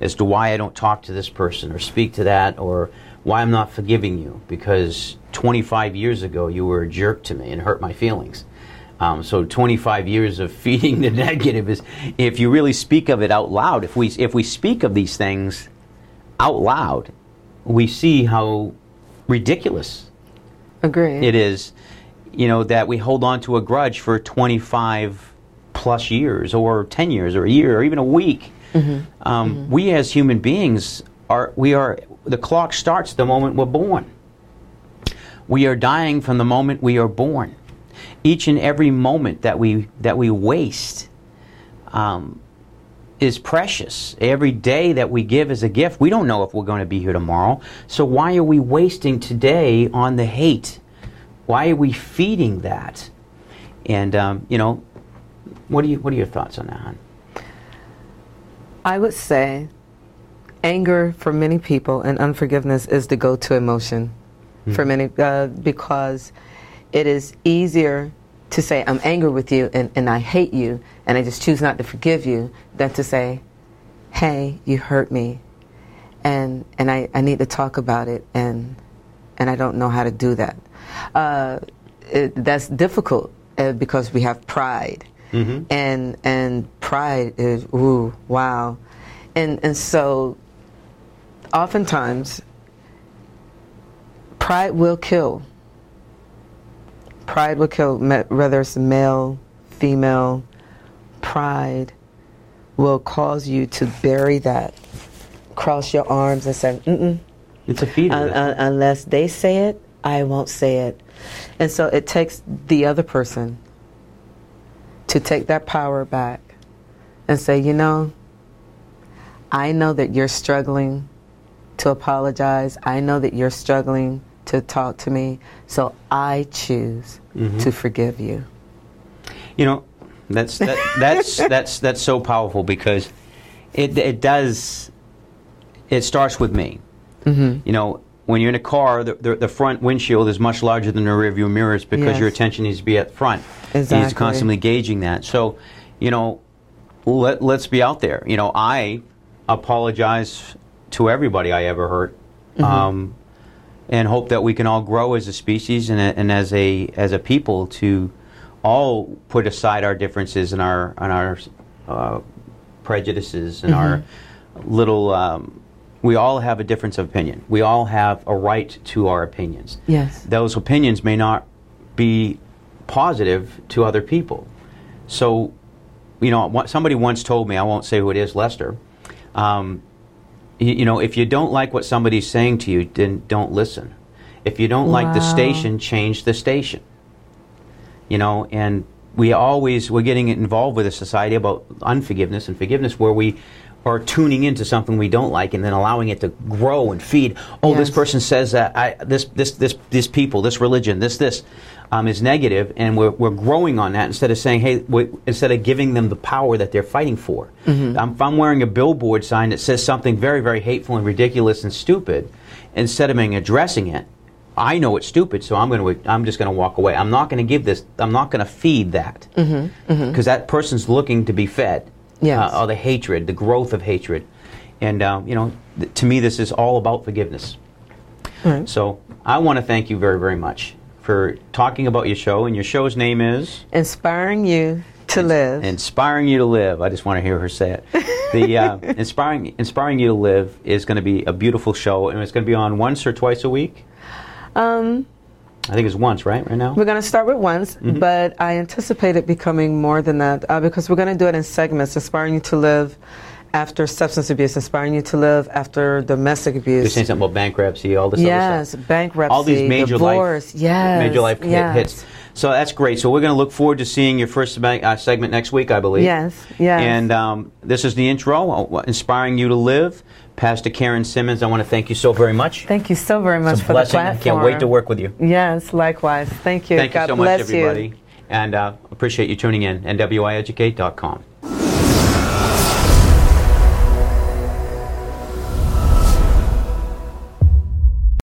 as 0.00 0.14
to 0.16 0.24
why 0.24 0.52
I 0.52 0.56
don't 0.56 0.74
talk 0.74 1.02
to 1.02 1.12
this 1.12 1.28
person 1.28 1.70
or 1.70 1.78
speak 1.78 2.14
to 2.14 2.24
that, 2.24 2.58
or 2.58 2.90
why 3.22 3.40
I'm 3.40 3.52
not 3.52 3.70
forgiving 3.70 4.18
you 4.18 4.40
because 4.48 5.16
25 5.30 5.94
years 5.94 6.24
ago 6.24 6.48
you 6.48 6.66
were 6.66 6.82
a 6.82 6.88
jerk 6.88 7.22
to 7.24 7.34
me 7.34 7.52
and 7.52 7.62
hurt 7.62 7.80
my 7.80 7.92
feelings. 7.92 8.44
Um, 8.98 9.22
so 9.22 9.44
25 9.44 10.08
years 10.08 10.38
of 10.38 10.52
feeding 10.64 11.00
the 11.00 11.10
negative 11.10 11.68
is, 11.68 11.82
if 12.18 12.38
you 12.38 12.50
really 12.50 12.72
speak 12.72 13.08
of 13.08 13.22
it 13.22 13.30
out 13.30 13.50
loud, 13.50 13.84
if 13.84 13.96
we 13.96 14.08
if 14.08 14.34
we 14.34 14.42
speak 14.42 14.82
of 14.82 14.94
these 14.94 15.16
things 15.16 15.68
out 16.40 16.60
loud, 16.60 17.12
we 17.64 17.86
see 17.86 18.24
how 18.24 18.72
ridiculous 19.28 20.10
Agree. 20.82 21.26
it 21.26 21.34
is, 21.34 21.72
you 22.32 22.48
know, 22.48 22.64
that 22.64 22.88
we 22.88 22.98
hold 22.98 23.22
on 23.24 23.40
to 23.42 23.56
a 23.56 23.60
grudge 23.60 24.00
for 24.00 24.18
25 24.18 25.32
plus 25.72 26.10
years, 26.10 26.54
or 26.54 26.84
10 26.84 27.10
years, 27.10 27.34
or 27.34 27.44
a 27.44 27.50
year, 27.50 27.78
or 27.78 27.82
even 27.82 27.98
a 27.98 28.04
week. 28.04 28.52
Um, 29.22 29.70
We 29.70 29.90
as 29.90 30.12
human 30.12 30.38
beings 30.38 31.02
are, 31.28 31.52
we 31.56 31.74
are, 31.74 31.98
the 32.24 32.38
clock 32.38 32.72
starts 32.72 33.12
the 33.14 33.26
moment 33.26 33.56
we're 33.56 33.66
born. 33.66 34.10
We 35.48 35.66
are 35.66 35.76
dying 35.76 36.20
from 36.20 36.38
the 36.38 36.44
moment 36.44 36.82
we 36.82 36.98
are 36.98 37.08
born. 37.08 37.54
Each 38.24 38.48
and 38.48 38.58
every 38.58 38.90
moment 38.90 39.42
that 39.42 39.58
we 39.58 39.88
that 40.00 40.16
we 40.16 40.30
waste 40.30 41.08
um, 41.88 42.40
is 43.22 43.38
precious. 43.38 44.16
Every 44.20 44.50
day 44.50 44.94
that 44.94 45.08
we 45.08 45.22
give 45.22 45.52
is 45.52 45.62
a 45.62 45.68
gift. 45.68 46.00
We 46.00 46.10
don't 46.10 46.26
know 46.26 46.42
if 46.42 46.52
we're 46.52 46.64
going 46.64 46.80
to 46.80 46.86
be 46.86 46.98
here 46.98 47.12
tomorrow. 47.12 47.60
So 47.86 48.04
why 48.04 48.36
are 48.36 48.42
we 48.42 48.58
wasting 48.58 49.20
today 49.20 49.88
on 49.90 50.16
the 50.16 50.24
hate? 50.24 50.80
Why 51.46 51.70
are 51.70 51.76
we 51.76 51.92
feeding 51.92 52.62
that? 52.62 53.08
And 53.86 54.16
um, 54.16 54.46
you 54.48 54.58
know, 54.58 54.82
what 55.68 55.82
do 55.82 55.88
you 55.88 56.00
what 56.00 56.12
are 56.12 56.16
your 56.16 56.26
thoughts 56.26 56.58
on 56.58 56.66
that? 56.66 56.80
hon? 56.80 56.98
I 58.84 58.98
would 58.98 59.14
say 59.14 59.68
anger 60.64 61.14
for 61.16 61.32
many 61.32 61.58
people 61.60 62.02
and 62.02 62.18
unforgiveness 62.18 62.86
is 62.86 63.06
the 63.06 63.16
go 63.16 63.36
to 63.36 63.54
emotion 63.54 64.12
for 64.72 64.84
many 64.84 65.10
uh, 65.18 65.48
because 65.48 66.32
it 66.92 67.06
is 67.06 67.34
easier 67.44 68.12
to 68.52 68.62
say, 68.62 68.84
I'm 68.86 69.00
angry 69.02 69.30
with 69.30 69.50
you 69.52 69.70
and, 69.72 69.90
and 69.94 70.08
I 70.08 70.18
hate 70.18 70.54
you 70.54 70.80
and 71.06 71.18
I 71.18 71.22
just 71.22 71.42
choose 71.42 71.60
not 71.60 71.78
to 71.78 71.84
forgive 71.84 72.26
you 72.26 72.52
than 72.76 72.90
to 72.94 73.04
say, 73.04 73.40
hey, 74.10 74.58
you 74.64 74.78
hurt 74.78 75.10
me 75.10 75.40
and, 76.24 76.64
and 76.78 76.90
I, 76.90 77.08
I 77.14 77.20
need 77.20 77.38
to 77.40 77.46
talk 77.46 77.76
about 77.76 78.08
it 78.08 78.24
and, 78.34 78.76
and 79.38 79.50
I 79.50 79.56
don't 79.56 79.76
know 79.76 79.88
how 79.88 80.04
to 80.04 80.10
do 80.10 80.34
that. 80.36 80.56
Uh, 81.14 81.60
it, 82.10 82.34
that's 82.36 82.68
difficult 82.68 83.32
uh, 83.58 83.72
because 83.72 84.12
we 84.12 84.22
have 84.22 84.46
pride. 84.46 85.04
And 85.70 86.18
and 86.24 86.80
pride 86.80 87.34
is 87.38 87.64
ooh 87.72 88.12
wow. 88.28 88.76
And 89.34 89.60
and 89.62 89.74
so 89.74 90.36
oftentimes 91.54 92.42
pride 94.38 94.72
will 94.72 94.98
kill 94.98 95.40
pride 97.32 97.58
will 97.58 97.68
kill 97.68 97.98
whether 97.98 98.60
it's 98.60 98.76
male 98.76 99.38
female 99.70 100.44
pride 101.20 101.92
will 102.76 102.98
cause 102.98 103.48
you 103.48 103.66
to 103.66 103.86
bury 104.02 104.38
that 104.38 104.74
cross 105.54 105.94
your 105.94 106.06
arms 106.08 106.46
and 106.46 106.54
say 106.56 106.80
mm 106.84 106.98
mm. 106.98 107.18
It's 107.66 107.82
a 107.82 107.86
feeder. 107.86 108.14
Un- 108.14 108.30
un- 108.30 108.56
unless 108.58 109.04
they 109.04 109.28
say 109.28 109.68
it, 109.68 109.80
I 110.02 110.24
won't 110.24 110.48
say 110.48 110.78
it. 110.78 111.00
And 111.58 111.70
so 111.70 111.86
it 111.86 112.06
takes 112.06 112.42
the 112.66 112.86
other 112.86 113.02
person 113.02 113.58
to 115.08 115.20
take 115.20 115.46
that 115.46 115.66
power 115.66 116.04
back 116.04 116.40
and 117.28 117.38
say, 117.38 117.58
you 117.60 117.72
know, 117.72 118.12
I 119.50 119.72
know 119.72 119.92
that 119.92 120.14
you're 120.14 120.28
struggling 120.28 121.08
to 121.78 121.90
apologize. 121.90 122.78
I 122.82 123.00
know 123.00 123.20
that 123.20 123.34
you're 123.34 123.50
struggling 123.50 124.22
to 124.52 124.60
talk 124.60 124.98
to 124.98 125.10
me. 125.10 125.38
So 125.66 125.94
I 126.10 126.46
choose 126.50 127.20
to 127.60 127.72
forgive 127.72 128.20
you. 128.20 128.44
You 129.56 129.64
know, 129.64 129.84
that's 130.28 130.58
that, 130.58 130.78
that's 130.98 131.36
that's 131.48 131.78
that's 131.78 132.00
so 132.02 132.20
powerful 132.20 132.62
because 132.62 133.10
it 133.72 133.96
it 133.98 134.20
does. 134.20 134.90
It 135.88 136.02
starts 136.02 136.38
with 136.38 136.54
me. 136.54 136.80
Mm-hmm. 137.24 137.66
You 137.66 137.72
know, 137.72 138.02
when 138.26 138.40
you're 138.40 138.48
in 138.50 138.54
a 138.54 138.58
car, 138.60 139.04
the, 139.04 139.14
the, 139.14 139.36
the 139.36 139.48
front 139.48 139.82
windshield 139.82 140.28
is 140.28 140.38
much 140.38 140.62
larger 140.62 140.92
than 140.92 141.04
the 141.04 141.10
rearview 141.10 141.50
mirrors 141.50 141.84
because 141.84 142.06
Yes. 142.06 142.18
your 142.18 142.28
attention 142.28 142.64
needs 142.64 142.78
to 142.78 142.84
be 142.84 142.98
at 142.98 143.08
the 143.08 143.14
front. 143.14 143.42
Need 143.74 143.88
to 143.88 144.14
constantly 144.14 144.56
gauging 144.56 145.00
that. 145.00 145.24
So, 145.24 145.58
you 145.98 146.10
know, 146.10 146.40
let 147.06 147.42
let's 147.42 147.66
be 147.66 147.82
out 147.82 148.00
there. 148.00 148.22
You 148.26 148.36
know, 148.36 148.52
I 148.54 149.02
apologize 149.48 150.56
to 150.92 151.08
everybody 151.10 151.52
I 151.52 151.64
ever 151.64 151.88
hurt. 151.88 152.16
Um, 152.58 153.14
and 153.92 154.08
hope 154.08 154.30
that 154.30 154.42
we 154.42 154.54
can 154.54 154.66
all 154.66 154.80
grow 154.80 155.12
as 155.12 155.28
a 155.28 155.32
species 155.34 155.90
and, 155.90 156.00
a, 156.00 156.18
and 156.18 156.32
as 156.32 156.52
a 156.54 156.88
as 156.96 157.12
a 157.12 157.18
people 157.18 157.66
to 157.66 158.10
all 158.64 159.16
put 159.28 159.46
aside 159.46 159.84
our 159.84 159.94
differences 159.94 160.52
and 160.52 160.62
our 160.62 160.94
and 160.96 161.12
our 161.12 161.38
uh, 161.86 162.20
prejudices 162.82 163.62
and 163.62 163.74
our 163.74 164.02
little. 164.64 165.14
Um, 165.14 165.60
we 166.00 166.16
all 166.16 166.40
have 166.40 166.58
a 166.58 166.64
difference 166.64 166.98
of 166.98 167.08
opinion. 167.08 167.44
We 167.48 167.60
all 167.60 167.84
have 167.84 168.26
a 168.26 168.34
right 168.34 168.76
to 168.86 169.06
our 169.06 169.22
opinions. 169.22 169.78
Yes. 169.86 170.24
Those 170.24 170.56
opinions 170.56 171.04
may 171.04 171.14
not 171.14 171.46
be 171.94 172.40
positive 172.88 173.60
to 173.68 173.84
other 173.84 174.02
people. 174.02 174.48
So, 175.06 175.52
you 176.20 176.32
know, 176.32 176.64
somebody 176.66 176.96
once 176.96 177.22
told 177.22 177.48
me, 177.48 177.56
I 177.56 177.62
won't 177.62 177.84
say 177.84 178.00
who 178.00 178.10
it 178.10 178.16
is, 178.16 178.34
Lester. 178.34 178.76
Um, 179.36 179.84
you, 180.58 180.74
you 180.74 180.84
know, 180.84 181.00
if 181.00 181.16
you 181.16 181.26
don't 181.26 181.52
like 181.52 181.72
what 181.72 181.84
somebody's 181.84 182.26
saying 182.26 182.58
to 182.58 182.70
you, 182.70 182.84
then 182.94 183.22
don't 183.28 183.52
listen. 183.52 183.94
If 184.44 184.58
you 184.58 184.68
don't 184.68 184.88
like 184.88 185.14
the 185.14 185.20
station, 185.20 185.78
change 185.78 186.24
the 186.24 186.34
station. 186.34 186.82
You 188.08 188.18
know, 188.18 188.46
and 188.50 188.84
we 189.14 189.32
always 189.32 189.90
we're 189.90 190.02
getting 190.02 190.28
involved 190.28 190.76
with 190.76 190.86
a 190.86 190.90
society 190.90 191.34
about 191.34 191.64
unforgiveness 191.82 192.48
and 192.48 192.56
forgiveness 192.56 192.98
where 192.98 193.12
we 193.12 193.36
or 193.84 193.98
tuning 193.98 194.44
into 194.44 194.64
something 194.64 194.96
we 194.96 195.08
don't 195.08 195.30
like 195.30 195.54
and 195.54 195.64
then 195.64 195.72
allowing 195.72 196.08
it 196.08 196.20
to 196.20 196.28
grow 196.28 196.92
and 196.92 197.02
feed. 197.02 197.36
Oh, 197.62 197.74
this 197.74 197.90
person 197.90 198.20
says 198.20 198.52
that 198.52 198.76
I, 198.76 198.94
this, 199.04 199.24
this, 199.24 199.52
this, 199.52 199.76
this 199.90 200.06
people, 200.06 200.42
this 200.42 200.60
religion, 200.60 201.00
this, 201.00 201.16
this 201.16 201.42
um, 201.90 202.08
is 202.08 202.22
negative, 202.22 202.72
and 202.76 202.96
we're, 202.96 203.10
we're 203.10 203.30
growing 203.30 203.78
on 203.78 203.92
that 203.92 204.06
instead 204.06 204.30
of 204.30 204.38
saying, 204.38 204.60
hey, 204.60 204.78
we, 204.78 205.08
instead 205.26 205.50
of 205.50 205.62
giving 205.62 205.94
them 205.94 206.08
the 206.08 206.16
power 206.16 206.56
that 206.56 206.72
they're 206.72 206.82
fighting 206.82 207.16
for. 207.16 207.50
Um, 207.96 208.12
if 208.12 208.22
I'm 208.22 208.36
wearing 208.36 208.62
a 208.62 208.66
billboard 208.66 209.24
sign 209.24 209.50
that 209.50 209.58
says 209.60 209.84
something 209.84 210.16
very, 210.16 210.40
very 210.40 210.60
hateful 210.60 210.96
and 210.96 211.04
ridiculous 211.04 211.64
and 211.64 211.72
stupid, 211.72 212.32
instead 212.74 213.10
of 213.10 213.16
being 213.16 213.34
addressing 213.34 213.88
it, 213.88 214.06
I 214.56 214.78
know 214.78 214.96
it's 214.96 215.06
stupid, 215.06 215.42
so 215.42 215.56
I'm 215.56 215.70
going 215.70 216.02
to. 216.02 216.10
I'm 216.10 216.26
just 216.26 216.38
going 216.38 216.46
to 216.46 216.52
walk 216.52 216.76
away. 216.76 216.94
I'm 216.94 217.08
not 217.08 217.30
going 217.30 217.38
to 217.38 217.48
give 217.48 217.64
this. 217.64 217.84
I'm 217.98 218.12
not 218.12 218.30
going 218.30 218.44
to 218.44 218.50
feed 218.50 218.92
that 218.92 219.26
because 219.86 220.26
that 220.26 220.46
person's 220.46 220.90
looking 220.90 221.24
to 221.24 221.32
be 221.32 221.46
fed. 221.46 221.90
Yes. 222.22 222.52
Uh, 222.52 222.62
or 222.62 222.66
the 222.66 222.74
hatred, 222.74 223.26
the 223.26 223.32
growth 223.32 223.72
of 223.72 223.82
hatred, 223.82 224.26
and 224.80 225.02
um, 225.02 225.26
you 225.28 225.34
know, 225.34 225.52
th- 225.78 225.92
to 225.94 226.06
me, 226.06 226.20
this 226.20 226.38
is 226.38 226.52
all 226.52 226.76
about 226.78 227.04
forgiveness. 227.04 227.56
Right. 228.44 228.68
So 228.68 229.00
I 229.24 229.38
want 229.38 229.58
to 229.58 229.62
thank 229.62 229.90
you 229.90 229.98
very, 229.98 230.18
very 230.18 230.36
much 230.36 230.74
for 231.00 231.36
talking 231.52 231.86
about 231.86 232.06
your 232.06 232.16
show. 232.16 232.46
And 232.46 232.54
your 232.54 232.64
show's 232.64 232.96
name 232.96 233.20
is 233.20 233.64
Inspiring 233.72 234.46
you 234.46 234.82
to 235.08 235.22
live. 235.22 235.64
Inspiring 235.64 236.28
You 236.28 236.38
to 236.38 236.44
Live. 236.46 236.80
I 236.80 236.88
just 236.88 237.04
want 237.04 237.18
to 237.18 237.22
hear 237.22 237.38
her 237.38 237.48
say 237.48 237.72
it. 237.72 237.84
The 238.32 238.56
uh, 238.58 238.78
Inspiring 238.78 239.54
Inspiring 239.58 239.98
You 239.98 240.08
to 240.08 240.14
Live 240.14 240.58
is 240.64 240.84
going 240.84 240.96
to 240.96 241.02
be 241.02 241.24
a 241.24 241.32
beautiful 241.32 241.72
show, 241.74 242.08
and 242.08 242.18
it's 242.20 242.32
going 242.32 242.44
to 242.44 242.50
be 242.50 242.54
on 242.54 242.78
once 242.78 243.04
or 243.06 243.12
twice 243.12 243.44
a 243.44 243.50
week. 243.50 243.84
um, 244.56 245.06
I 245.68 245.74
think 245.74 245.86
it's 245.86 245.94
once, 245.94 246.26
right? 246.26 246.46
Right 246.48 246.58
now. 246.58 246.74
We're 246.74 246.84
going 246.84 247.00
to 247.00 247.06
start 247.06 247.26
with 247.26 247.36
once, 247.36 247.76
Mm-hmm. 247.76 247.98
but 248.00 248.40
I 248.40 248.56
anticipate 248.58 249.14
it 249.16 249.26
becoming 249.26 249.80
more 249.80 250.02
than 250.02 250.18
that 250.18 250.44
uh, 250.48 250.60
because 250.60 250.90
we're 250.90 250.96
going 250.96 251.08
to 251.08 251.14
do 251.24 251.28
it 251.28 251.34
in 251.34 251.42
segments, 251.44 251.94
inspiring 251.94 252.34
you 252.34 252.40
to 252.40 252.56
live 252.56 252.96
after 253.54 253.86
substance 253.86 254.30
abuse, 254.30 254.56
inspiring 254.56 254.94
you 254.94 255.02
to 255.02 255.16
live 255.16 255.48
after 255.52 256.00
domestic 256.02 256.56
abuse. 256.56 256.82
You're 256.82 256.90
saying 256.90 257.06
something 257.06 257.24
about 257.24 257.34
bankruptcy, 257.34 257.96
all 257.96 258.10
this 258.10 258.20
Yes, 258.20 258.52
other 258.52 258.64
stuff. 258.64 258.88
bankruptcy, 258.88 259.32
all 259.34 259.44
these 259.44 259.68
major 259.68 259.94
divorce. 259.98 260.54
life, 260.54 260.62
yes, 260.62 260.98
major 261.08 261.20
life 261.20 261.40
hit- 261.42 261.50
yes. 261.50 261.74
hits. 261.76 262.04
So 262.34 262.50
that's 262.50 262.72
great. 262.72 262.98
So 262.98 263.10
we're 263.10 263.20
going 263.20 263.30
to 263.30 263.36
look 263.36 263.52
forward 263.52 263.76
to 263.78 263.84
seeing 263.84 264.18
your 264.18 264.26
first 264.26 264.56
uh, 264.64 264.96
segment 264.96 265.32
next 265.32 265.52
week, 265.52 265.70
I 265.70 265.80
believe. 265.80 266.04
Yes, 266.04 266.34
yes. 266.58 266.80
And 266.80 267.12
um, 267.12 267.52
this 267.62 267.84
is 267.84 267.94
the 267.94 268.08
intro, 268.08 268.50
uh, 268.50 268.78
inspiring 268.86 269.36
you 269.36 269.48
to 269.48 269.54
live. 269.54 270.02
Pastor 270.36 270.70
Karen 270.70 271.04
Simmons, 271.04 271.42
I 271.42 271.46
want 271.46 271.62
to 271.62 271.68
thank 271.68 271.88
you 271.88 271.94
so 271.94 272.12
very 272.12 272.32
much. 272.32 272.66
Thank 272.66 272.90
you 272.90 272.96
so 272.96 273.20
very 273.22 273.38
much 273.40 273.60
for 273.60 273.72
blessing. 273.74 273.92
the 273.98 273.98
I 273.98 274.02
platform. 274.12 274.22
can't 274.36 274.44
wait 274.44 274.60
to 274.60 274.66
work 274.66 274.88
with 274.88 274.98
you. 274.98 275.14
Yes, 275.20 275.72
likewise. 275.72 276.28
Thank 276.28 276.70
you. 276.70 276.76
Thank 276.76 276.92
God 276.92 277.02
you 277.02 277.06
so 277.08 277.16
much, 277.16 277.24
bless 277.26 277.40
everybody. 277.40 277.88
you. 277.88 277.94
And 278.28 278.54
uh, 278.54 278.72
appreciate 278.90 279.28
you 279.28 279.36
tuning 279.36 279.62
in. 279.62 279.82
NWIEducate.com. 279.82 281.24